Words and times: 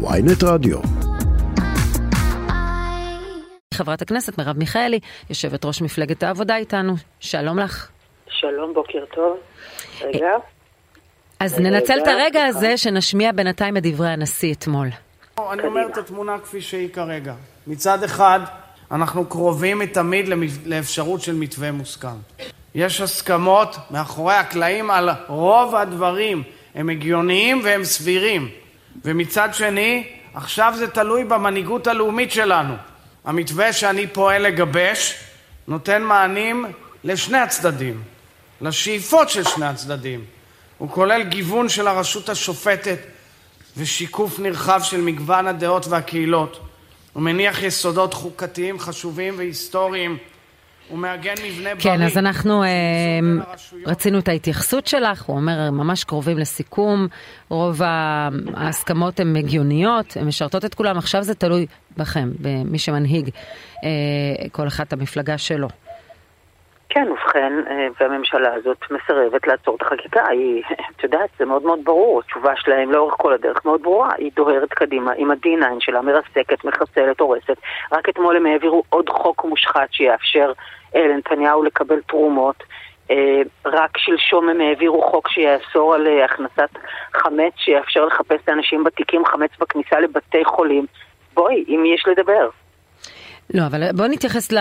ויינט 0.00 0.42
רדיו. 0.44 0.78
חברת 3.74 4.02
הכנסת 4.02 4.38
מרב 4.38 4.58
מיכאלי, 4.58 5.00
יושבת 5.30 5.64
ראש 5.64 5.82
מפלגת 5.82 6.22
העבודה 6.22 6.56
איתנו, 6.56 6.94
שלום 7.20 7.58
לך. 7.58 7.88
שלום, 8.28 8.74
בוקר 8.74 9.04
טוב. 9.14 9.36
רגע. 10.02 10.30
אז 11.40 11.60
ננצל 11.60 11.98
את 12.02 12.08
הרגע 12.08 12.44
הזה 12.44 12.76
שנשמיע 12.76 13.32
בינתיים 13.32 13.76
את 13.76 13.82
דברי 13.82 14.08
הנשיא 14.08 14.54
אתמול. 14.54 14.88
אני 15.38 15.66
אומר 15.66 15.86
את 15.92 15.98
התמונה 15.98 16.38
כפי 16.38 16.60
שהיא 16.60 16.88
כרגע. 16.92 17.34
מצד 17.66 18.02
אחד, 18.02 18.40
אנחנו 18.90 19.26
קרובים 19.26 19.78
מתמיד 19.78 20.28
לאפשרות 20.66 21.20
של 21.20 21.34
מתווה 21.34 21.72
מוסכם. 21.72 22.16
יש 22.74 23.00
הסכמות 23.00 23.76
מאחורי 23.90 24.34
הקלעים 24.34 24.90
על 24.90 25.08
רוב 25.28 25.74
הדברים. 25.74 26.42
הם 26.74 26.88
הגיוניים 26.88 27.60
והם 27.64 27.84
סבירים. 27.84 28.48
ומצד 29.04 29.48
שני, 29.52 30.08
עכשיו 30.34 30.74
זה 30.76 30.88
תלוי 30.88 31.24
במנהיגות 31.24 31.86
הלאומית 31.86 32.32
שלנו. 32.32 32.74
המתווה 33.24 33.72
שאני 33.72 34.06
פועל 34.06 34.42
לגבש 34.42 35.14
נותן 35.68 36.02
מענים 36.02 36.66
לשני 37.04 37.38
הצדדים, 37.38 38.02
לשאיפות 38.60 39.30
של 39.30 39.44
שני 39.44 39.66
הצדדים. 39.66 40.24
הוא 40.78 40.90
כולל 40.90 41.22
גיוון 41.22 41.68
של 41.68 41.88
הרשות 41.88 42.28
השופטת 42.28 42.98
ושיקוף 43.76 44.38
נרחב 44.38 44.80
של 44.82 45.00
מגוון 45.00 45.46
הדעות 45.46 45.86
והקהילות. 45.86 46.60
הוא 47.12 47.22
מניח 47.22 47.62
יסודות 47.62 48.14
חוקתיים 48.14 48.78
חשובים 48.78 49.34
והיסטוריים. 49.38 50.18
הוא 50.88 50.98
מעגן 50.98 51.34
מבנה 51.44 51.74
בריא. 51.74 51.82
כן, 51.82 52.02
אז 52.02 52.18
אנחנו 52.18 52.62
אה, 52.62 52.68
רצינו 53.86 54.18
את 54.18 54.28
ההתייחסות 54.28 54.86
שלך, 54.86 55.22
הוא 55.22 55.36
אומר 55.36 55.70
ממש 55.70 56.04
קרובים 56.04 56.38
לסיכום, 56.38 57.06
רוב 57.48 57.80
ההסכמות 58.54 59.20
הן 59.20 59.36
הגיוניות, 59.36 60.16
הן 60.16 60.26
משרתות 60.26 60.64
את 60.64 60.74
כולם, 60.74 60.98
עכשיו 60.98 61.22
זה 61.22 61.34
תלוי 61.34 61.66
בכם, 61.96 62.30
במי 62.38 62.78
שמנהיג 62.78 63.30
אה, 63.84 63.88
כל 64.52 64.66
אחת 64.66 64.92
המפלגה 64.92 65.38
שלו. 65.38 65.68
כן, 66.98 67.10
ובכן, 67.10 67.52
אה, 67.70 67.88
והממשלה 68.00 68.54
הזאת 68.54 68.78
מסרבת 68.90 69.46
לעצור 69.46 69.76
את 69.76 69.82
החקיקה. 69.82 70.26
היא, 70.28 70.62
את 70.96 71.02
יודעת, 71.02 71.30
זה 71.38 71.44
מאוד 71.44 71.62
מאוד 71.62 71.84
ברור, 71.84 72.20
התשובה 72.20 72.52
שלהם 72.56 72.92
לאורך 72.92 73.14
כל 73.18 73.32
הדרך 73.32 73.64
מאוד 73.64 73.82
ברורה. 73.82 74.10
היא 74.16 74.30
דוהרת 74.36 74.68
קדימה 74.72 75.12
עם 75.16 75.30
ה-D9 75.30 75.80
שלה, 75.80 76.02
מרסקת, 76.02 76.64
מחסלת, 76.64 77.20
הורסת. 77.20 77.56
רק 77.92 78.08
אתמול 78.08 78.36
הם 78.36 78.46
העבירו 78.46 78.82
עוד 78.88 79.08
חוק 79.08 79.44
מושחת 79.44 79.92
שיאפשר 79.92 80.52
אה, 80.96 81.06
לנתניהו 81.06 81.62
לקבל 81.62 82.00
תרומות. 82.00 82.62
אה, 83.10 83.42
רק 83.64 83.98
שלשום 83.98 84.48
הם 84.48 84.60
העבירו 84.60 85.02
חוק 85.02 85.28
שיאסור 85.28 85.94
על 85.94 86.06
הכנסת 86.24 86.70
חמץ, 87.14 87.52
שיאפשר 87.56 88.04
לחפש 88.04 88.40
לאנשים 88.48 88.84
בתיקים 88.84 89.24
חמץ 89.24 89.50
בכניסה 89.60 90.00
לבתי 90.00 90.44
חולים. 90.44 90.86
בואי, 91.34 91.64
אם 91.68 91.84
יש 91.86 92.04
לדבר. 92.06 92.48
לא, 93.54 93.62
אבל 93.66 93.92
בוא 93.92 94.06
נתייחס 94.06 94.52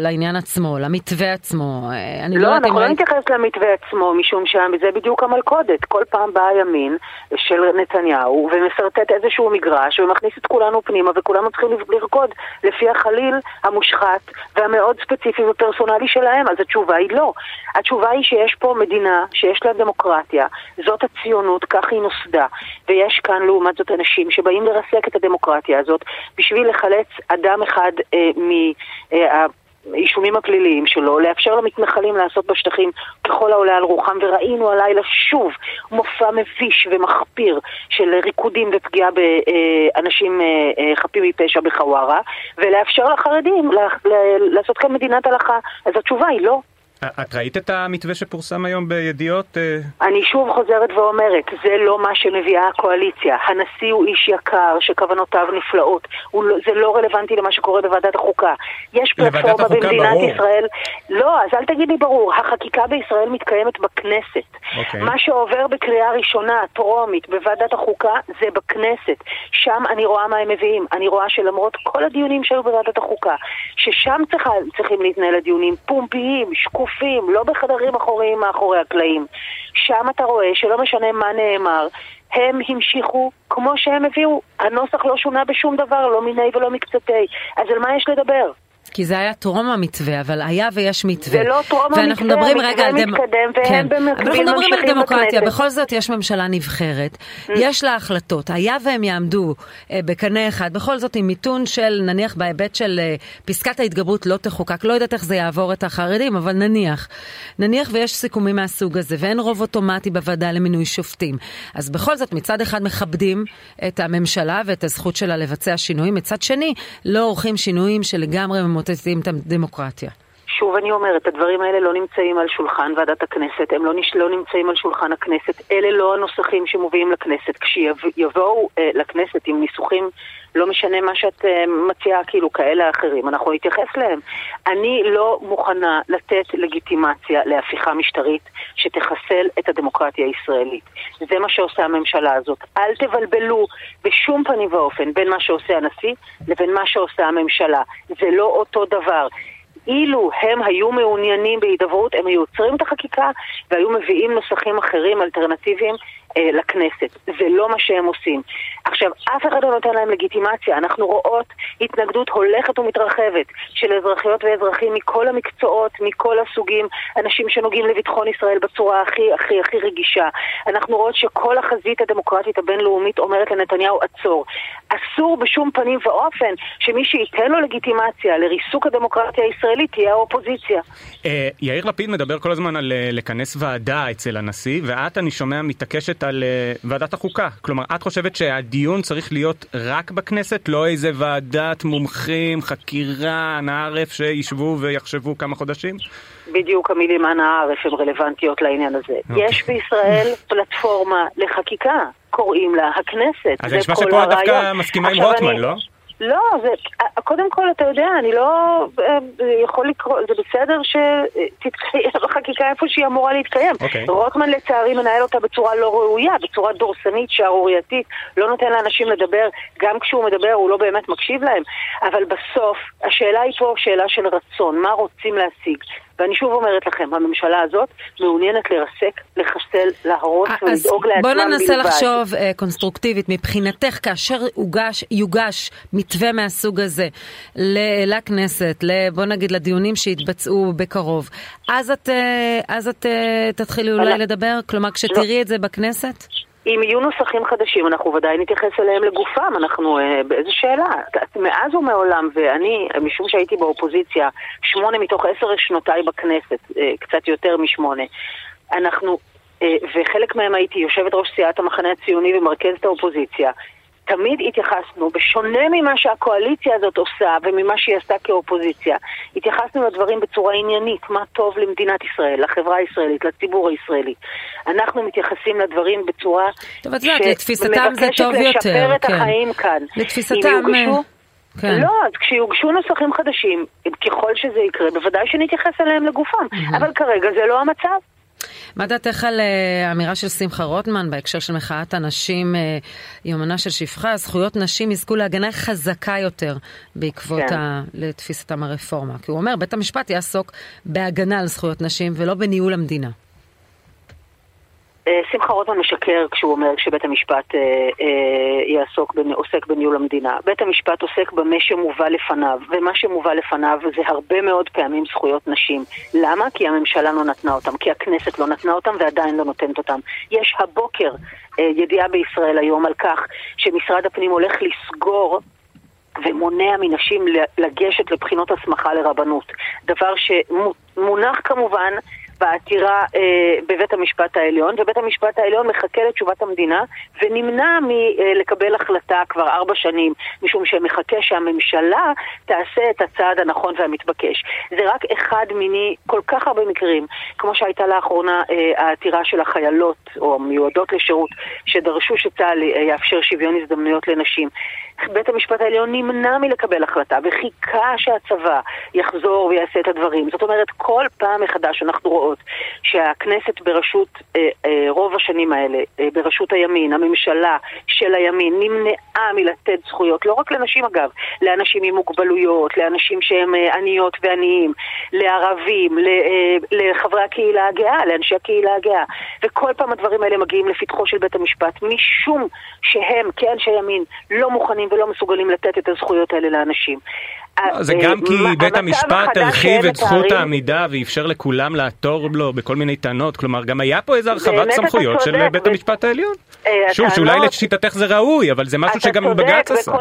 לעניין 0.00 0.36
עצמו, 0.36 0.78
למתווה 0.78 1.32
עצמו. 1.32 1.90
אה, 1.92 2.26
אני 2.26 2.38
לא, 2.38 2.42
לא 2.42 2.56
אנחנו 2.56 2.80
לא 2.80 2.88
נתייחס 2.88 3.22
למתווה 3.30 3.68
עצמו, 3.72 4.14
משום 4.14 4.46
שזה 4.46 4.90
בדיוק 4.94 5.22
המלכודת. 5.22 5.84
כל 5.84 6.02
פעם 6.10 6.32
בא 6.32 6.46
הימין 6.46 6.96
של 7.36 7.60
נתניהו 7.80 8.50
ומסרטט 8.52 9.10
איזשהו 9.10 9.50
מגרש 9.50 10.00
ומכניס 10.00 10.32
את 10.38 10.46
כולנו 10.46 10.82
פנימה 10.82 11.10
וכולנו 11.16 11.50
צריכים 11.50 11.68
לרקוד 11.88 12.30
לפי 12.64 12.90
החליל 12.90 13.34
המושחת 13.64 14.20
והמאוד 14.56 14.96
ספציפי 15.02 15.42
ופרסונלי 15.44 16.08
שלהם. 16.08 16.46
אז 16.48 16.56
התשובה 16.60 16.96
היא 16.96 17.10
לא. 17.10 17.32
התשובה 17.74 18.10
היא 18.10 18.22
שיש 18.22 18.54
פה 18.58 18.74
מדינה 18.80 19.24
שיש 19.34 19.60
לה 19.64 19.72
דמוקרטיה, 19.72 20.46
זאת 20.86 21.04
הציונות, 21.04 21.64
כך 21.64 21.84
היא 21.90 22.00
נוסדה. 22.00 22.46
ויש 22.88 23.20
כאן 23.24 23.42
לעומת 23.42 23.76
זאת 23.76 23.90
אנשים 23.90 24.30
שבאים 24.30 24.64
לרסק 24.64 25.08
את 25.08 25.16
הדמוקרטיה 25.16 25.78
הזאת 25.78 26.04
בשביל 26.38 26.68
לחלץ 26.68 27.06
אדם 27.28 27.62
אחד 27.62 27.92
אה, 28.14 28.30
מהאישומים 28.36 30.36
הפליליים 30.36 30.86
שלו, 30.86 31.18
לאפשר 31.18 31.54
למתנחלים 31.54 32.16
לעשות 32.16 32.46
בשטחים 32.46 32.90
ככל 33.24 33.52
העולה 33.52 33.76
על 33.76 33.82
רוחם, 33.82 34.18
וראינו 34.22 34.70
הלילה 34.70 35.02
שוב 35.04 35.52
מופע 35.90 36.30
מביש 36.30 36.88
ומחפיר 36.90 37.60
של 37.88 38.14
ריקודים 38.24 38.70
ופגיעה 38.72 39.10
באנשים 39.10 40.40
אה, 40.40 40.46
אה, 40.78 40.96
חפים 40.96 41.22
מפשע 41.22 41.60
בחווארה, 41.60 42.20
ולאפשר 42.58 43.04
לחרדים 43.04 43.70
לעשות 44.38 44.78
כאן 44.78 44.92
מדינת 44.92 45.26
הלכה. 45.26 45.58
אז 45.86 45.92
התשובה 45.96 46.26
היא 46.26 46.40
לא. 46.40 46.60
את 47.04 47.34
ראית 47.34 47.56
את 47.56 47.70
המתווה 47.70 48.14
שפורסם 48.14 48.64
היום 48.64 48.88
בידיעות? 48.88 49.46
אה? 49.56 50.06
אני 50.08 50.22
שוב 50.22 50.50
חוזרת 50.52 50.90
ואומרת, 50.90 51.44
זה 51.64 51.76
לא 51.78 51.98
מה 51.98 52.14
שמביאה 52.14 52.68
הקואליציה. 52.68 53.36
הנשיא 53.46 53.92
הוא 53.92 54.06
איש 54.06 54.28
יקר 54.28 54.76
שכוונותיו 54.80 55.46
נפלאות. 55.56 56.08
לא, 56.34 56.56
זה 56.66 56.74
לא 56.74 56.96
רלוונטי 56.96 57.36
למה 57.36 57.52
שקורה 57.52 57.82
בוועדת 57.82 58.14
החוקה. 58.14 58.54
יש 58.92 59.12
פלטפורמה 59.12 59.68
במדינת 59.68 60.12
ברור. 60.12 60.30
ישראל... 60.30 60.66
לא, 61.10 61.42
אז 61.42 61.48
אל 61.54 61.64
תגיד 61.64 61.88
לי 61.88 61.96
ברור. 61.96 62.34
החקיקה 62.34 62.86
בישראל 62.86 63.28
מתקיימת 63.28 63.80
בכנסת. 63.80 64.36
Okay. 64.36 64.78
אוקיי. 64.78 65.02
מה 65.02 65.18
שעובר 65.18 65.66
בקריאה 65.66 66.12
ראשונה, 66.12 66.60
טרומית, 66.72 67.28
בוועדת 67.28 67.72
החוקה, 67.72 68.14
זה 68.40 68.46
בכנסת. 68.54 69.24
שם 69.52 69.82
אני 69.90 70.06
רואה 70.06 70.28
מה 70.28 70.36
הם 70.36 70.48
מביאים. 70.48 70.86
אני 70.92 71.08
רואה 71.08 71.28
שלמרות 71.28 71.76
כל 71.82 72.04
הדיונים 72.04 72.44
שהיו 72.44 72.62
בוועדת 72.62 72.98
החוקה, 72.98 73.34
ששם 73.76 74.22
צריכה, 74.30 74.50
צריכים 74.76 75.02
להתנהל 75.02 75.34
הדיונים 75.34 75.74
פומביים, 75.86 76.50
שקופים, 76.54 76.85
שקופים, 76.86 77.30
לא 77.30 77.42
בחדרים 77.42 77.94
אחוריים 77.94 78.40
מאחורי 78.40 78.78
הקלעים. 78.78 79.26
שם 79.74 80.06
אתה 80.10 80.24
רואה 80.24 80.50
שלא 80.54 80.78
משנה 80.78 81.12
מה 81.12 81.32
נאמר, 81.32 81.88
הם 82.32 82.60
המשיכו 82.68 83.30
כמו 83.50 83.72
שהם 83.76 84.04
הביאו. 84.04 84.40
הנוסח 84.58 85.04
לא 85.04 85.16
שונה 85.16 85.44
בשום 85.44 85.76
דבר, 85.76 86.08
לא 86.08 86.22
מיני 86.24 86.50
ולא 86.54 86.70
מקצתי. 86.70 87.26
אז 87.56 87.70
על 87.70 87.78
מה 87.78 87.96
יש 87.96 88.04
לדבר? 88.08 88.50
כי 88.96 89.04
זה 89.04 89.18
היה 89.18 89.34
טרום 89.34 89.66
המתווה, 89.66 90.20
אבל 90.20 90.42
היה 90.42 90.68
ויש 90.72 91.04
מתווה. 91.04 91.38
זה 91.38 91.48
לא 91.48 91.60
טרום 91.68 91.82
המתווה, 91.94 92.02
המתווה 92.02 92.54
מתקדם, 92.54 92.96
והם 93.32 93.52
כן. 93.64 93.86
במקביל 93.88 94.28
אנחנו 94.28 94.42
מדברים 94.42 94.72
על 94.72 94.94
דמוקרטיה, 94.94 95.40
בכל 95.40 95.70
זאת 95.70 95.92
יש 95.92 96.10
ממשלה 96.10 96.48
נבחרת, 96.48 97.16
mm. 97.16 97.52
יש 97.56 97.84
לה 97.84 97.94
החלטות, 97.94 98.50
היה 98.50 98.76
והם 98.84 99.04
יעמדו 99.04 99.54
אה, 99.90 100.00
בקנה 100.04 100.48
אחד, 100.48 100.72
בכל 100.72 100.98
זאת 100.98 101.16
עם 101.16 101.26
מיתון 101.26 101.66
של, 101.66 102.02
נניח 102.06 102.34
בהיבט 102.34 102.74
של 102.74 103.00
אה, 103.02 103.14
פסקת 103.44 103.80
ההתגברות 103.80 104.26
לא 104.26 104.36
תחוקק, 104.36 104.84
לא 104.84 104.92
יודעת 104.92 105.12
איך 105.12 105.24
זה 105.24 105.36
יעבור 105.36 105.72
את 105.72 105.84
החרדים, 105.84 106.36
אבל 106.36 106.52
נניח, 106.52 107.08
נניח 107.58 107.88
ויש 107.92 108.14
סיכומים 108.14 108.56
מהסוג 108.56 108.98
הזה, 108.98 109.16
ואין 109.18 109.40
רוב 109.40 109.60
אוטומטי 109.60 110.10
בוועדה 110.10 110.52
למינוי 110.52 110.84
שופטים, 110.84 111.36
אז 111.74 111.90
בכל 111.90 112.16
זאת 112.16 112.32
מצד 112.32 112.60
אחד 112.60 112.82
מכבדים 112.82 113.44
את 113.88 114.00
הממשלה 114.00 114.62
ואת 114.66 114.84
הזכות 114.84 115.16
שלה 115.16 115.36
לבצע 115.36 115.76
שינויים, 115.76 116.14
מצד 116.14 116.42
שני 116.42 116.74
לא 117.04 117.24
עורכים 117.24 117.56
שינויים 117.56 118.02
שלגמרי 118.02 118.60
ממוטטים 118.88 119.20
את 119.20 119.28
הדמוקרטיה. 119.28 120.10
שוב 120.58 120.76
אני 120.76 120.92
אומרת, 120.92 121.26
הדברים 121.26 121.60
האלה 121.60 121.80
לא 121.80 121.92
נמצאים 121.92 122.38
על 122.38 122.48
שולחן 122.48 122.92
ועדת 122.96 123.22
הכנסת, 123.22 123.72
הם 123.72 123.84
לא, 123.84 123.94
נש... 123.94 124.14
לא 124.14 124.30
נמצאים 124.30 124.68
על 124.68 124.76
שולחן 124.76 125.12
הכנסת, 125.12 125.72
אלה 125.72 125.90
לא 125.90 126.14
הנוסחים 126.14 126.66
שמובאים 126.66 127.12
לכנסת. 127.12 127.56
כשיבואו 127.60 128.68
אה, 128.78 128.90
לכנסת 128.94 129.40
עם 129.46 129.60
ניסוחים, 129.60 130.10
לא 130.54 130.66
משנה 130.66 131.00
מה 131.00 131.14
שאת 131.14 131.44
אה, 131.44 131.64
מציעה, 131.88 132.24
כאילו 132.24 132.52
כאלה 132.52 132.90
אחרים, 132.90 133.28
אנחנו 133.28 133.52
נתייחס 133.52 133.96
להם. 133.96 134.20
אני 134.66 135.02
לא 135.04 135.38
מוכנה 135.42 136.00
לתת 136.08 136.54
לגיטימציה 136.54 137.40
להפיכה 137.44 137.94
משטרית 137.94 138.42
שתחסל 138.74 139.46
את 139.58 139.68
הדמוקרטיה 139.68 140.26
הישראלית. 140.26 140.84
זה 141.18 141.38
מה 141.38 141.48
שעושה 141.48 141.84
הממשלה 141.84 142.32
הזאת. 142.32 142.58
אל 142.76 142.94
תבלבלו 142.98 143.66
בשום 144.04 144.44
פנים 144.44 144.72
ואופן 144.72 145.12
בין 145.12 145.28
מה 145.30 145.40
שעושה 145.40 145.76
הנשיא 145.76 146.14
לבין 146.48 146.74
מה 146.74 146.86
שעושה 146.86 147.26
הממשלה. 147.26 147.82
זה 148.08 148.30
לא 148.32 148.44
אותו 148.44 148.84
דבר. 148.84 149.28
אילו 149.86 150.30
הם 150.42 150.62
היו 150.62 150.92
מעוניינים 150.92 151.60
בהידברות, 151.60 152.14
הם 152.14 152.26
היו 152.26 152.40
עוצרים 152.40 152.74
את 152.74 152.82
החקיקה 152.82 153.30
והיו 153.70 153.90
מביאים 153.90 154.32
נוסחים 154.32 154.78
אחרים, 154.78 155.22
אלטרנטיביים, 155.22 155.94
לכנסת. 156.38 157.18
זה 157.26 157.46
לא 157.50 157.68
מה 157.68 157.78
שהם 157.78 158.04
עושים. 158.04 158.42
עכשיו, 158.84 159.10
אף 159.36 159.46
אחד 159.48 159.62
לא 159.62 159.70
נותן 159.70 159.94
להם 159.94 160.10
לגיטימציה. 160.10 160.78
אנחנו 160.78 161.06
רואות 161.06 161.46
התנגדות 161.80 162.28
הולכת 162.28 162.78
ומתרחבת 162.78 163.46
של 163.74 163.92
אזרחיות 163.92 164.44
ואזרחים 164.44 164.94
מכל 164.94 165.28
המקצועות, 165.28 165.92
מכל 166.00 166.36
הסוגים, 166.38 166.88
אנשים 167.16 167.48
שנוגעים 167.48 167.86
לביטחון 167.86 168.28
ישראל 168.28 168.58
בצורה 168.62 169.02
הכי 169.02 169.32
הכי 169.32 169.60
הכי 169.60 169.78
רגישה. 169.78 170.28
אנחנו 170.66 170.96
רואות 170.96 171.16
שכל 171.16 171.58
החזית 171.58 172.00
הדמוקרטית 172.00 172.58
הבינלאומית 172.58 173.18
אומרת 173.18 173.50
לנתניהו 173.50 173.98
עצור. 174.02 174.44
אסור 174.88 175.36
בשום 175.36 175.70
פנים 175.74 175.98
ואופן 176.04 176.54
שמי 176.78 177.04
שייתן 177.04 177.50
לו 177.52 177.60
לגיטימציה 177.60 178.38
לריסוק 178.38 178.86
הדמוקרטיה 178.86 179.44
הישראלית 179.44 179.92
תהיה 179.92 180.12
האופוזיציה. 180.12 180.80
אה, 181.26 181.48
יאיר 181.62 181.84
לפיד 181.84 182.10
מדבר 182.10 182.38
כל 182.38 182.50
הזמן 182.50 182.76
על 182.76 182.92
אה, 182.92 183.08
לכנס 183.12 183.56
ועדה 183.56 184.10
אצל 184.10 184.36
הנשיא, 184.36 184.80
ואת, 184.84 185.18
אני 185.18 185.30
שומע, 185.30 185.62
מתעקשת 185.62 186.24
על 186.26 186.44
ועדת 186.84 187.14
החוקה. 187.14 187.48
כלומר, 187.60 187.84
את 187.94 188.02
חושבת 188.02 188.36
שה... 188.36 188.56
הדיון 188.56 189.02
צריך 189.02 189.32
להיות 189.32 189.66
רק 189.74 190.10
בכנסת, 190.10 190.68
לא 190.68 190.86
איזה 190.86 191.10
ועדת 191.14 191.84
מומחים, 191.84 192.62
חקירה, 192.62 193.56
אנא 193.58 193.86
ערף 193.86 194.12
שישבו 194.12 194.76
ויחשבו 194.80 195.38
כמה 195.38 195.56
חודשים? 195.56 195.96
בדיוק 196.52 196.90
המילים 196.90 197.26
אנא 197.26 197.42
ערף 197.42 197.78
הן 197.84 197.92
רלוונטיות 197.92 198.62
לעניין 198.62 198.94
הזה. 198.94 199.04
Okay. 199.08 199.30
אוקיי. 199.30 199.44
יש 199.44 199.66
בישראל 199.66 200.34
פלטפורמה 200.48 201.24
לחקיקה, 201.36 202.00
קוראים 202.30 202.74
לה 202.74 202.90
הכנסת. 202.96 203.64
אז 203.64 203.72
נשמע 203.72 203.96
שפה 203.96 204.24
את 204.24 204.28
דווקא 204.28 204.72
מסכימה 204.72 205.08
עם 205.08 205.22
רוטמן, 205.22 205.48
אני... 205.48 205.60
לא? 205.60 205.74
לא, 206.20 206.40
זה, 206.62 206.68
קודם 207.24 207.50
כל, 207.50 207.70
אתה 207.70 207.84
יודע, 207.84 208.08
אני 208.18 208.32
לא 208.32 208.48
אה, 209.00 209.18
יכול 209.64 209.88
לקרוא, 209.88 210.20
זה 210.28 210.34
בסדר 210.42 210.80
שתתקיים 210.82 212.10
החקיקה 212.30 212.70
איפה 212.70 212.86
שהיא 212.88 213.06
אמורה 213.06 213.32
להתקיים. 213.32 213.74
Okay. 213.74 213.84
אוקיי. 213.84 214.04
רוטמן 214.08 214.50
לצערי 214.50 214.94
מנהל 214.94 215.22
אותה 215.22 215.40
בצורה 215.40 215.74
לא 215.74 215.94
ראויה, 215.94 216.32
בצורה 216.42 216.72
דורסנית, 216.72 217.30
שערורייתית, 217.30 218.06
לא 218.36 218.48
נותן 218.48 218.70
לאנשים 218.70 219.08
לדבר, 219.08 219.48
גם 219.82 219.98
כשהוא 220.00 220.24
מדבר 220.24 220.52
הוא 220.52 220.70
לא 220.70 220.76
באמת 220.76 221.08
מקשיב 221.08 221.44
להם. 221.44 221.62
אבל 222.02 222.24
בסוף, 222.24 222.78
השאלה 223.04 223.40
היא 223.40 223.52
פה 223.58 223.74
שאלה 223.76 224.08
של 224.08 224.26
רצון, 224.26 224.78
מה 224.78 224.90
רוצים 224.90 225.34
להשיג. 225.34 225.78
ואני 226.18 226.34
שוב 226.34 226.52
אומרת 226.52 226.86
לכם, 226.86 227.14
הממשלה 227.14 227.60
הזאת 227.60 227.88
מעוניינת 228.20 228.64
לרסק, 228.70 229.20
לחסל, 229.36 229.88
להרוס 230.04 230.48
ולדאוג 230.62 231.06
לעצמם 231.06 231.22
בלבד. 231.22 231.36
בוא 231.36 231.44
ננסה 231.44 231.76
לחשוב 231.76 232.34
uh, 232.34 232.36
קונסטרוקטיבית, 232.56 233.28
מבחינתך, 233.28 233.98
כאשר 234.02 234.38
הוגש, 234.54 235.04
יוגש 235.10 235.70
מתווה 235.92 236.32
מהסוג 236.32 236.80
הזה 236.80 237.08
לכנסת, 238.06 238.84
בוא 239.14 239.24
נגיד 239.24 239.50
לדיונים 239.50 239.96
שיתבצעו 239.96 240.72
בקרוב, 240.76 241.28
אז 241.68 241.90
את, 241.90 242.08
uh, 242.08 242.12
אז 242.68 242.88
את 242.88 243.06
uh, 243.06 243.56
תתחילי 243.56 243.92
אולי 243.92 244.18
לדבר? 244.18 244.58
כלומר, 244.66 244.90
כשתראי 244.90 245.36
לא. 245.36 245.42
את 245.42 245.48
זה 245.48 245.58
בכנסת? 245.58 246.45
אם 246.66 246.82
יהיו 246.82 247.00
נוסחים 247.00 247.44
חדשים, 247.44 247.86
אנחנו 247.86 248.14
ודאי 248.14 248.38
נתייחס 248.38 248.80
אליהם 248.80 249.04
לגופם, 249.04 249.52
אנחנו, 249.56 249.98
אה, 249.98 250.20
באיזה 250.28 250.50
שאלה? 250.52 250.86
מאז 251.36 251.74
ומעולם, 251.74 252.28
ואני, 252.34 252.88
משום 253.00 253.28
שהייתי 253.28 253.56
באופוזיציה, 253.56 254.28
שמונה 254.62 254.98
מתוך 254.98 255.24
עשר 255.26 255.46
שנותיי 255.56 256.02
בכנסת, 256.02 256.58
אה, 256.78 256.92
קצת 257.00 257.28
יותר 257.28 257.56
משמונה, 257.56 258.02
אנחנו, 258.72 259.18
אה, 259.62 259.76
וחלק 259.94 260.36
מהם 260.36 260.54
הייתי 260.54 260.78
יושבת 260.78 261.14
ראש 261.14 261.32
סיעת 261.34 261.58
המחנה 261.58 261.90
הציוני 261.90 262.38
ומרכזת 262.38 262.84
האופוזיציה, 262.84 263.50
תמיד 264.06 264.38
התייחסנו, 264.48 265.10
בשונה 265.10 265.68
ממה 265.70 265.92
שהקואליציה 265.96 266.74
הזאת 266.76 266.96
עושה 266.96 267.36
וממה 267.42 267.74
שהיא 267.76 267.96
עשתה 267.96 268.14
כאופוזיציה, 268.24 268.96
התייחסנו 269.36 269.86
לדברים 269.86 270.20
בצורה 270.20 270.54
עניינית, 270.54 271.10
מה 271.10 271.22
טוב 271.32 271.58
למדינת 271.58 272.00
ישראל, 272.04 272.44
לחברה 272.44 272.76
הישראלית, 272.76 273.24
לציבור 273.24 273.68
הישראלי. 273.68 274.14
אנחנו 274.66 275.02
מתייחסים 275.02 275.60
לדברים 275.60 276.06
בצורה 276.06 276.46
שמבקשת 278.12 278.66
לשפר 278.66 278.96
את 278.96 279.04
כן. 279.04 279.14
החיים 279.14 279.52
כאן. 279.52 279.82
לתפיסתם... 279.96 280.36
כן. 281.60 281.80
לא, 281.80 281.92
אז 282.06 282.12
כשיוגשו 282.20 282.72
נוסחים 282.72 283.12
חדשים, 283.12 283.66
ככל 284.06 284.32
שזה 284.34 284.60
יקרה, 284.68 284.90
בוודאי 284.90 285.26
שנתייחס 285.26 285.80
אליהם 285.80 286.06
לגופם. 286.06 286.46
Mm-hmm. 286.52 286.76
אבל 286.76 286.92
כרגע 286.94 287.28
זה 287.34 287.46
לא 287.48 287.60
המצב. 287.60 288.15
מה 288.76 288.86
דעתך 288.86 289.24
על 289.24 289.40
אה, 289.40 289.92
אמירה 289.92 290.14
של 290.14 290.28
שמחה 290.28 290.64
רוטמן 290.64 291.10
בהקשר 291.10 291.38
של 291.38 291.52
מחאת 291.52 291.94
הנשים, 291.94 292.54
אה, 292.54 292.78
יומנה 293.24 293.58
של 293.58 293.70
שפחה, 293.70 294.16
זכויות 294.16 294.56
נשים 294.56 294.90
יזכו 294.90 295.16
להגנה 295.16 295.52
חזקה 295.52 296.18
יותר 296.18 296.56
בעקבות, 296.96 297.42
כן. 297.48 297.56
ה, 297.56 297.82
לתפיסתם 297.94 298.62
הרפורמה? 298.62 299.18
כי 299.22 299.30
הוא 299.30 299.38
אומר, 299.38 299.56
בית 299.56 299.74
המשפט 299.74 300.10
יעסוק 300.10 300.52
בהגנה 300.84 301.40
על 301.40 301.46
זכויות 301.46 301.80
נשים 301.80 302.12
ולא 302.16 302.34
בניהול 302.34 302.72
המדינה. 302.72 303.10
אה, 305.08 305.20
שמחה 305.32 305.52
רוטמן 305.52 305.78
משקר 305.78 306.26
כשהוא 306.30 306.52
אומר 306.52 306.70
שבית 306.78 307.04
המשפט 307.04 307.54
אה, 307.54 307.60
אה, 308.00 308.74
יעסוק, 308.74 309.14
עוסק 309.34 309.66
בניהול 309.66 309.96
המדינה. 309.96 310.38
בית 310.44 310.62
המשפט 310.62 311.02
עוסק 311.02 311.32
במה 311.32 311.56
שמובא 311.60 312.08
לפניו, 312.08 312.58
ומה 312.70 312.90
שמובא 312.94 313.32
לפניו 313.32 313.78
זה 313.96 314.02
הרבה 314.06 314.42
מאוד 314.42 314.68
פעמים 314.68 315.04
זכויות 315.06 315.48
נשים. 315.48 315.84
למה? 316.14 316.44
כי 316.54 316.68
הממשלה 316.68 317.12
לא 317.12 317.24
נתנה 317.24 317.54
אותם, 317.54 317.76
כי 317.76 317.90
הכנסת 317.90 318.38
לא 318.38 318.46
נתנה 318.46 318.72
אותם 318.72 318.94
ועדיין 318.98 319.36
לא 319.36 319.44
נותנת 319.44 319.78
אותם. 319.78 319.98
יש 320.30 320.54
הבוקר 320.58 321.10
ידיעה 321.58 322.08
בישראל 322.08 322.58
היום 322.58 322.86
על 322.86 322.94
כך 322.94 323.26
שמשרד 323.56 324.06
הפנים 324.06 324.30
הולך 324.30 324.52
לסגור 324.62 325.40
ומונע 326.24 326.76
מנשים 326.80 327.24
לגשת 327.58 328.10
לבחינות 328.10 328.50
הסמכה 328.50 328.94
לרבנות. 328.94 329.52
דבר 329.84 330.12
שמונח 330.16 331.40
כמובן 331.44 331.92
בעתירה 332.40 333.04
אה, 333.14 333.58
בבית 333.68 333.92
המשפט 333.92 334.36
העליון, 334.36 334.74
ובית 334.78 334.96
המשפט 334.96 335.38
העליון 335.38 335.66
מחכה 335.66 336.00
לתשובת 336.08 336.42
המדינה 336.42 336.84
ונמנע 337.22 337.78
מלקבל 337.82 338.74
החלטה 338.74 339.22
כבר 339.28 339.48
ארבע 339.48 339.74
שנים, 339.74 340.12
משום 340.42 340.66
שמחכה 340.66 341.16
שהממשלה 341.20 342.12
תעשה 342.44 342.90
את 342.90 343.00
הצעד 343.00 343.40
הנכון 343.40 343.74
והמתבקש. 343.78 344.44
זה 344.70 344.90
רק 344.94 345.04
אחד 345.12 345.46
מיני 345.54 345.94
כל 346.06 346.20
כך 346.26 346.46
הרבה 346.46 346.64
מקרים, 346.64 347.06
כמו 347.38 347.54
שהייתה 347.54 347.86
לאחרונה 347.86 348.42
אה, 348.50 348.72
העתירה 348.76 349.24
של 349.24 349.40
החיילות, 349.40 350.10
או 350.16 350.34
המיועדות 350.34 350.92
לשירות, 350.92 351.30
שדרשו 351.66 352.16
שצה"ל 352.16 352.62
אה, 352.62 352.82
יאפשר 352.82 353.20
שוויון 353.22 353.56
הזדמנויות 353.62 354.08
לנשים. 354.08 354.48
בית 355.12 355.28
המשפט 355.28 355.60
העליון 355.60 355.92
נמנע 355.92 356.38
מלקבל 356.38 356.82
החלטה 356.82 357.18
וחיכה 357.24 357.94
שהצבא 357.96 358.60
יחזור 358.94 359.46
ויעשה 359.46 359.80
את 359.80 359.88
הדברים. 359.88 360.30
זאת 360.30 360.42
אומרת, 360.42 360.70
כל 360.76 361.04
פעם 361.18 361.42
מחדש 361.42 361.82
אנחנו 361.82 362.10
רואות 362.10 362.38
שהכנסת 362.82 363.60
בראשות, 363.64 364.08
אה, 364.36 364.48
אה, 364.66 364.86
רוב 364.90 365.14
השנים 365.14 365.52
האלה, 365.52 365.78
אה, 366.00 366.08
בראשות 366.12 366.52
הימין, 366.52 366.92
הממשלה 366.92 367.56
של 367.86 368.14
הימין, 368.14 368.54
נמנעה 368.60 369.32
מלתת 369.34 369.78
זכויות, 369.88 370.26
לא 370.26 370.32
רק 370.32 370.52
לנשים 370.52 370.84
אגב, 370.84 371.10
לאנשים 371.42 371.82
עם 371.84 371.94
מוגבלויות, 371.94 372.76
לאנשים 372.76 373.22
שהם 373.22 373.54
אה, 373.54 373.74
עניות 373.74 374.16
ועניים, 374.22 374.72
לערבים, 375.12 375.98
אה, 375.98 376.56
לחברי 376.72 377.22
הקהילה 377.22 377.66
הגאה, 377.66 378.06
לאנשי 378.06 378.34
הקהילה 378.34 378.74
הגאה. 378.74 379.04
וכל 379.44 379.72
פעם 379.76 379.92
הדברים 379.92 380.22
האלה 380.22 380.36
מגיעים 380.38 380.68
לפתחו 380.68 381.06
של 381.06 381.18
בית 381.18 381.34
המשפט, 381.34 381.82
משום 381.82 382.48
שהם, 382.82 383.30
כאנשי 383.36 383.70
ימין, 383.70 384.04
לא 384.30 384.50
מוכנים 384.50 384.85
מוכנים 384.86 385.02
ולא 385.02 385.12
מסוגלים 385.12 385.50
לתת 385.50 385.78
את 385.78 385.88
הזכויות 385.88 386.32
האלה 386.32 386.50
לאנשים. 386.50 386.98
לא, 387.58 387.82
זה 387.82 387.94
גם 388.02 388.20
כי 388.26 388.34
בית 388.58 388.76
המשפט 388.76 389.36
הרחיב 389.36 389.84
את 389.84 389.96
זכות 389.96 390.32
העמידה 390.32 390.86
ואפשר 390.90 391.26
לכולם 391.26 391.74
לעתור 391.74 392.28
לו 392.32 392.52
בכל 392.52 392.76
מיני 392.76 392.96
טענות, 392.96 393.36
כלומר 393.36 393.64
גם 393.64 393.80
היה 393.80 394.02
פה 394.02 394.16
איזה 394.16 394.30
הרחבת 394.30 394.70
סמכויות 394.70 395.20
של 395.20 395.48
בית 395.48 395.66
המשפט 395.66 396.04
העליון. 396.04 396.34
אה, 396.66 396.72
שוב, 396.92 397.08
שאולי 397.08 397.40
לשיטתך 397.40 397.94
זה 397.94 398.06
ראוי, 398.06 398.52
אבל 398.52 398.66
זה 398.66 398.78
משהו 398.78 399.00
שגם 399.00 399.36
בג"ץ 399.36 399.70
עשה. 399.70 399.92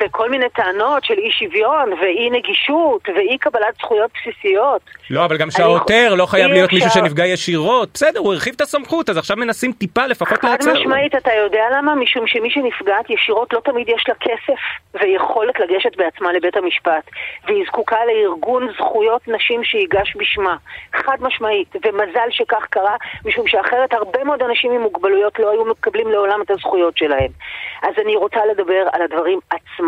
בכל 0.00 0.30
מיני 0.30 0.48
טענות 0.48 1.04
של 1.04 1.14
אי 1.18 1.30
שוויון 1.30 1.92
ואי 1.92 2.30
נגישות 2.30 3.08
ואי 3.08 3.38
קבלת 3.38 3.76
זכויות 3.78 4.10
בסיסיות. 4.14 4.80
לא, 5.10 5.24
אבל 5.24 5.36
גם 5.36 5.50
שהעותר 5.50 6.14
לא 6.14 6.26
חייב 6.26 6.50
להיות 6.50 6.72
מישהו 6.72 6.90
שנפגע 6.90 7.26
ישירות. 7.26 7.88
בסדר, 7.94 8.20
הוא 8.20 8.32
הרחיב 8.34 8.54
את 8.56 8.60
הסמכות, 8.60 9.10
אז 9.10 9.18
עכשיו 9.18 9.36
מנסים 9.36 9.72
טיפה 9.72 10.06
לפחות 10.06 10.44
לעצר. 10.44 10.70
חד 10.70 10.78
משמעית, 10.78 11.14
אתה 11.14 11.34
יודע 11.34 11.64
למה? 11.72 11.94
משום 11.94 12.26
שמי 12.26 12.50
שנפגעת 12.50 13.10
ישירות 13.10 13.52
לא 13.52 13.60
תמיד 13.64 13.88
יש 13.88 14.04
לה 14.08 14.14
כסף 14.14 14.60
ויכולת 14.94 15.60
לגשת 15.60 15.96
בעצמה 15.96 16.32
לבית 16.32 16.56
המשפט, 16.56 17.10
והיא 17.46 17.64
זקוקה 17.66 17.96
לארגון 18.04 18.68
זכויות 18.78 19.28
נשים 19.28 19.64
שיגש 19.64 20.16
בשמה. 20.16 20.56
חד 20.94 21.16
משמעית, 21.20 21.76
ומזל 21.84 22.28
שכך 22.30 22.66
קרה, 22.70 22.96
משום 23.24 23.46
שאחרת 23.46 23.92
הרבה 23.92 24.24
מאוד 24.24 24.42
אנשים 24.42 24.72
עם 24.72 24.80
מוגבלויות 24.80 25.38
לא 25.38 25.50
היו 25.50 25.64
מקבלים 25.64 26.08
לעולם 26.10 26.42
את 26.42 26.50
הזכויות 26.50 26.96
שלהם. 26.98 27.30
אז 27.82 27.94
אני 28.04 28.16
רוצה 28.16 28.40
לדבר 28.50 28.84
על 28.92 29.02
הדברים 29.02 29.38
עצמם. 29.50 29.85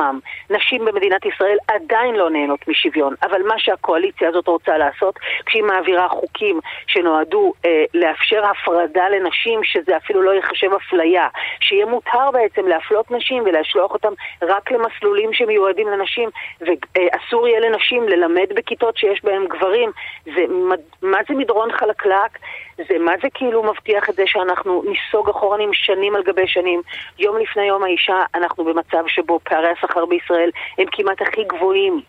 נשים 0.51 0.85
במדינת 0.85 1.27
ישראל 1.27 1.57
עדיין 1.69 2.15
לא 2.15 2.31
נהנות 2.31 2.69
משוויון, 2.69 3.15
אבל 3.23 3.43
מה 3.43 3.59
שהקואליציה 3.59 4.29
הזאת 4.29 4.47
רוצה 4.49 4.79
לעשות, 4.79 5.19
כשהיא 5.47 5.63
מעבירה 5.63 6.09
חוקים 6.09 6.61
שנועדו 6.87 7.53
אה, 7.67 7.85
לאפשר 7.95 8.43
הפרדה 8.47 9.09
לנשים, 9.09 9.65
שזה 9.65 9.97
אפילו 9.97 10.23
לא 10.23 10.31
ייחשב 10.31 10.71
אפליה, 10.73 11.29
שיהיה 11.61 11.87
מותר 11.87 12.31
בעצם 12.33 12.67
להפלות 12.67 13.11
נשים 13.11 13.43
ולשלוח 13.47 13.93
אותם 13.93 14.13
רק 14.43 14.71
למסלולים 14.71 15.33
שמיועדים 15.33 15.89
לנשים, 15.89 16.29
ואסור 16.61 17.49
יהיה 17.49 17.61
לנשים 17.61 18.09
ללמד 18.09 18.47
בכיתות 18.55 18.97
שיש 18.97 19.25
בהן 19.25 19.47
גברים. 19.47 19.91
זה, 20.25 20.45
מה 21.03 21.19
זה 21.29 21.35
מדרון 21.35 21.73
חלקלק? 21.73 22.39
זה 22.89 22.99
מה 22.99 23.13
זה 23.23 23.29
כאילו 23.35 23.63
מבטיח 23.63 24.11
את 24.11 24.15
זה 24.15 24.23
שאנחנו 24.27 24.83
ניסוג 24.87 25.29
אחורנים 25.31 25.71
שנים 25.73 26.15
על 26.15 26.23
גבי 26.23 26.47
שנים. 26.47 26.83
יום 27.19 27.39
לפני 27.39 27.65
יום 27.65 27.85
האישה 27.85 28.23
אנחנו 28.35 28.65
במצב 28.65 29.05
שבו 29.07 29.41
פערי 29.45 29.69
השכר 29.69 29.88
בישראל 30.09 30.51
הם 30.79 30.87
כמעט 30.93 31.23
הכי 31.23 31.45
גבוהים 31.45 32.01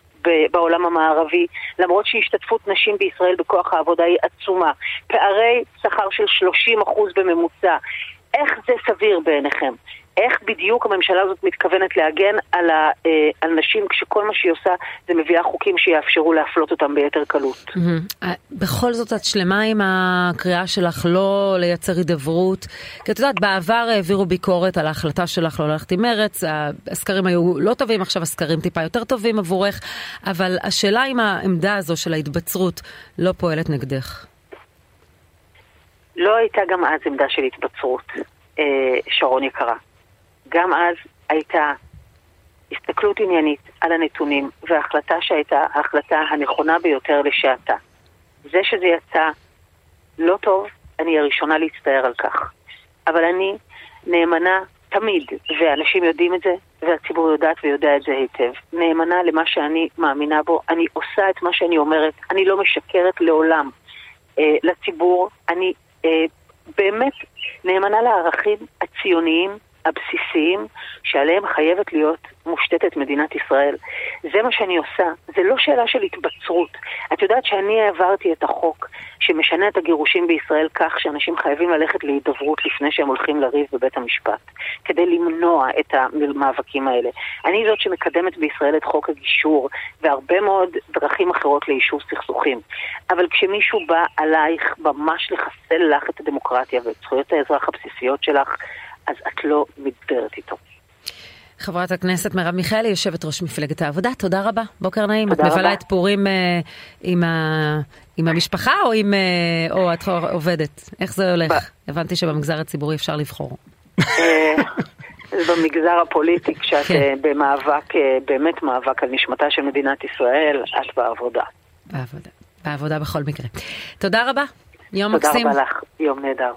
בעולם 0.50 0.86
המערבי, 0.86 1.46
למרות 1.78 2.06
שהשתתפות 2.06 2.68
נשים 2.68 2.96
בישראל 2.98 3.34
בכוח 3.38 3.74
העבודה 3.74 4.04
היא 4.04 4.16
עצומה. 4.22 4.72
פערי 5.06 5.64
שכר 5.82 6.10
של 6.10 6.24
30% 6.84 6.90
בממוצע. 7.16 7.76
איך 8.34 8.50
זה 8.66 8.72
סביר 8.86 9.20
בעיניכם? 9.24 9.72
איך 10.16 10.42
בדיוק 10.42 10.86
הממשלה 10.86 11.22
הזאת 11.22 11.44
מתכוונת 11.44 11.96
להגן 11.96 12.36
על, 12.52 12.70
ה, 12.70 12.90
אה, 13.06 13.10
על 13.40 13.50
נשים 13.50 13.86
כשכל 13.90 14.26
מה 14.26 14.34
שהיא 14.34 14.52
עושה 14.52 14.70
זה 15.08 15.14
מביאה 15.14 15.42
חוקים 15.42 15.78
שיאפשרו 15.78 16.32
להפלות 16.32 16.70
אותם 16.70 16.94
ביתר 16.94 17.24
קלות. 17.28 17.56
Mm-hmm. 17.68 18.26
בכל 18.52 18.92
זאת 18.92 19.12
את 19.12 19.24
שלמה 19.24 19.62
עם 19.62 19.80
הקריאה 19.84 20.66
שלך 20.66 21.06
לא 21.08 21.56
לייצר 21.58 21.92
הידברות? 21.96 22.66
כי 23.04 23.12
את 23.12 23.18
יודעת, 23.18 23.40
בעבר 23.40 23.86
העבירו 23.94 24.26
ביקורת 24.26 24.78
על 24.78 24.86
ההחלטה 24.86 25.26
שלך 25.26 25.60
לא 25.60 25.68
ללכת 25.68 25.92
עם 25.92 26.02
מרץ, 26.02 26.44
הסקרים 26.90 27.26
היו 27.26 27.54
לא 27.58 27.74
טובים, 27.74 28.02
עכשיו 28.02 28.22
הסקרים 28.22 28.60
טיפה 28.60 28.82
יותר 28.82 29.04
טובים 29.04 29.38
עבורך, 29.38 29.80
אבל 30.26 30.56
השאלה 30.62 31.04
אם 31.04 31.20
העמדה 31.20 31.76
הזו 31.76 31.96
של 31.96 32.12
ההתבצרות 32.12 32.80
לא 33.18 33.32
פועלת 33.32 33.70
נגדך. 33.70 34.26
לא 36.16 36.36
הייתה 36.36 36.60
גם 36.68 36.84
אז 36.84 37.00
עמדה 37.06 37.24
של 37.28 37.42
התבצרות, 37.42 38.12
אה, 38.58 38.64
שרון 39.08 39.44
יקרה. 39.44 39.74
גם 40.50 40.74
אז 40.74 40.94
הייתה 41.28 41.72
הסתכלות 42.72 43.20
עניינית 43.20 43.60
על 43.80 43.92
הנתונים 43.92 44.50
והחלטה 44.68 45.14
שהייתה 45.20 45.66
ההחלטה 45.72 46.18
הנכונה 46.30 46.78
ביותר 46.78 47.22
לשעתה. 47.22 47.74
זה 48.44 48.58
שזה 48.62 48.86
יצא 48.86 49.28
לא 50.18 50.36
טוב, 50.36 50.66
אני 50.98 51.18
הראשונה 51.18 51.58
להצטער 51.58 52.06
על 52.06 52.14
כך. 52.14 52.52
אבל 53.06 53.24
אני 53.24 53.56
נאמנה 54.06 54.60
תמיד, 54.88 55.26
ואנשים 55.60 56.04
יודעים 56.04 56.34
את 56.34 56.40
זה, 56.40 56.54
והציבור 56.82 57.30
יודעת 57.30 57.56
ויודע 57.64 57.96
את 57.96 58.02
זה 58.02 58.12
היטב. 58.12 58.52
נאמנה 58.72 59.22
למה 59.22 59.42
שאני 59.46 59.88
מאמינה 59.98 60.42
בו, 60.42 60.60
אני 60.68 60.86
עושה 60.92 61.30
את 61.30 61.42
מה 61.42 61.50
שאני 61.52 61.78
אומרת, 61.78 62.14
אני 62.30 62.44
לא 62.44 62.60
משקרת 62.60 63.20
לעולם 63.20 63.70
אה, 64.38 64.56
לציבור, 64.62 65.28
אני 65.48 65.72
אה, 66.04 66.24
באמת 66.78 67.12
נאמנה 67.64 68.02
לערכים 68.02 68.58
הציוניים 68.80 69.50
הבסיסיים 69.90 70.66
שעליהם 71.02 71.46
חייבת 71.46 71.92
להיות 71.92 72.20
מושתתת 72.46 72.96
מדינת 72.96 73.34
ישראל. 73.34 73.76
זה 74.22 74.42
מה 74.42 74.52
שאני 74.52 74.76
עושה, 74.76 75.04
זה 75.26 75.42
לא 75.42 75.54
שאלה 75.58 75.86
של 75.86 76.02
התבצרות. 76.02 76.70
את 77.12 77.22
יודעת 77.22 77.44
שאני 77.44 77.80
העברתי 77.80 78.32
את 78.32 78.42
החוק 78.42 78.88
שמשנה 79.20 79.68
את 79.68 79.76
הגירושים 79.76 80.26
בישראל 80.26 80.68
כך 80.74 81.00
שאנשים 81.00 81.36
חייבים 81.36 81.70
ללכת 81.70 82.04
להידברות 82.04 82.64
לפני 82.64 82.92
שהם 82.92 83.08
הולכים 83.08 83.40
לריב 83.40 83.66
בבית 83.72 83.96
המשפט, 83.96 84.40
כדי 84.84 85.06
למנוע 85.06 85.68
את 85.80 85.94
המאבקים 85.94 86.88
האלה. 86.88 87.10
אני 87.44 87.64
זאת 87.68 87.80
שמקדמת 87.80 88.36
בישראל 88.36 88.76
את 88.76 88.84
חוק 88.84 89.10
הגישור 89.10 89.68
והרבה 90.00 90.40
מאוד 90.40 90.76
דרכים 90.90 91.30
אחרות 91.30 91.68
ליישוב 91.68 92.00
סכסוכים. 92.10 92.60
אבל 93.10 93.26
כשמישהו 93.30 93.80
בא 93.86 94.04
עלייך 94.16 94.74
ממש 94.78 95.32
לחסל 95.32 95.82
לך 95.96 96.10
את 96.10 96.20
הדמוקרטיה 96.20 96.80
ואת 96.84 96.96
זכויות 97.02 97.32
האזרח 97.32 97.68
הבסיסיות 97.68 98.24
שלך, 98.24 98.56
אז 99.10 99.16
את 99.28 99.44
לא 99.44 99.64
מדברת 99.78 100.36
איתו. 100.36 100.56
חברת 101.58 101.90
הכנסת 101.90 102.34
מרב 102.34 102.54
מיכאלי, 102.54 102.88
יושבת 102.88 103.24
ראש 103.24 103.42
מפלגת 103.42 103.82
העבודה, 103.82 104.10
תודה 104.18 104.42
רבה, 104.42 104.62
בוקר 104.80 105.06
נעים. 105.06 105.32
את 105.32 105.40
מבלה 105.40 105.72
את 105.72 105.82
פורים 105.88 106.26
אה, 106.26 106.60
עם, 107.02 107.24
ה... 107.24 107.80
עם 108.16 108.28
המשפחה 108.28 108.72
או, 108.84 108.92
עם, 108.92 109.14
אה, 109.14 109.74
או 109.74 109.92
את 109.92 110.08
עובדת? 110.32 110.90
איך 111.00 111.14
זה 111.14 111.30
הולך? 111.30 111.52
ב... 111.52 111.90
הבנתי 111.90 112.16
שבמגזר 112.16 112.60
הציבורי 112.60 112.96
אפשר 112.96 113.16
לבחור. 113.16 113.56
אה, 114.00 114.54
במגזר 115.32 115.98
הפוליטי, 116.02 116.54
כשאת 116.54 116.86
כן. 116.86 116.94
אה, 116.94 117.14
במאבק, 117.20 117.96
אה, 117.96 118.18
באמת 118.24 118.62
מאבק 118.62 119.02
על 119.02 119.08
נשמתה 119.12 119.46
של 119.50 119.62
מדינת 119.62 120.04
ישראל, 120.04 120.62
את 120.64 120.96
בעבודה. 120.96 121.42
בעבודה, 121.86 122.30
בעבודה 122.64 122.98
בכל 122.98 123.22
מקרה. 123.22 123.46
תודה 123.98 124.30
רבה, 124.30 124.44
יום 124.92 125.12
תודה 125.12 125.28
מקסים. 125.28 125.48
תודה 125.48 125.62
רבה 125.62 125.70
לך, 125.70 125.82
יום 126.00 126.26
נהדר. 126.26 126.52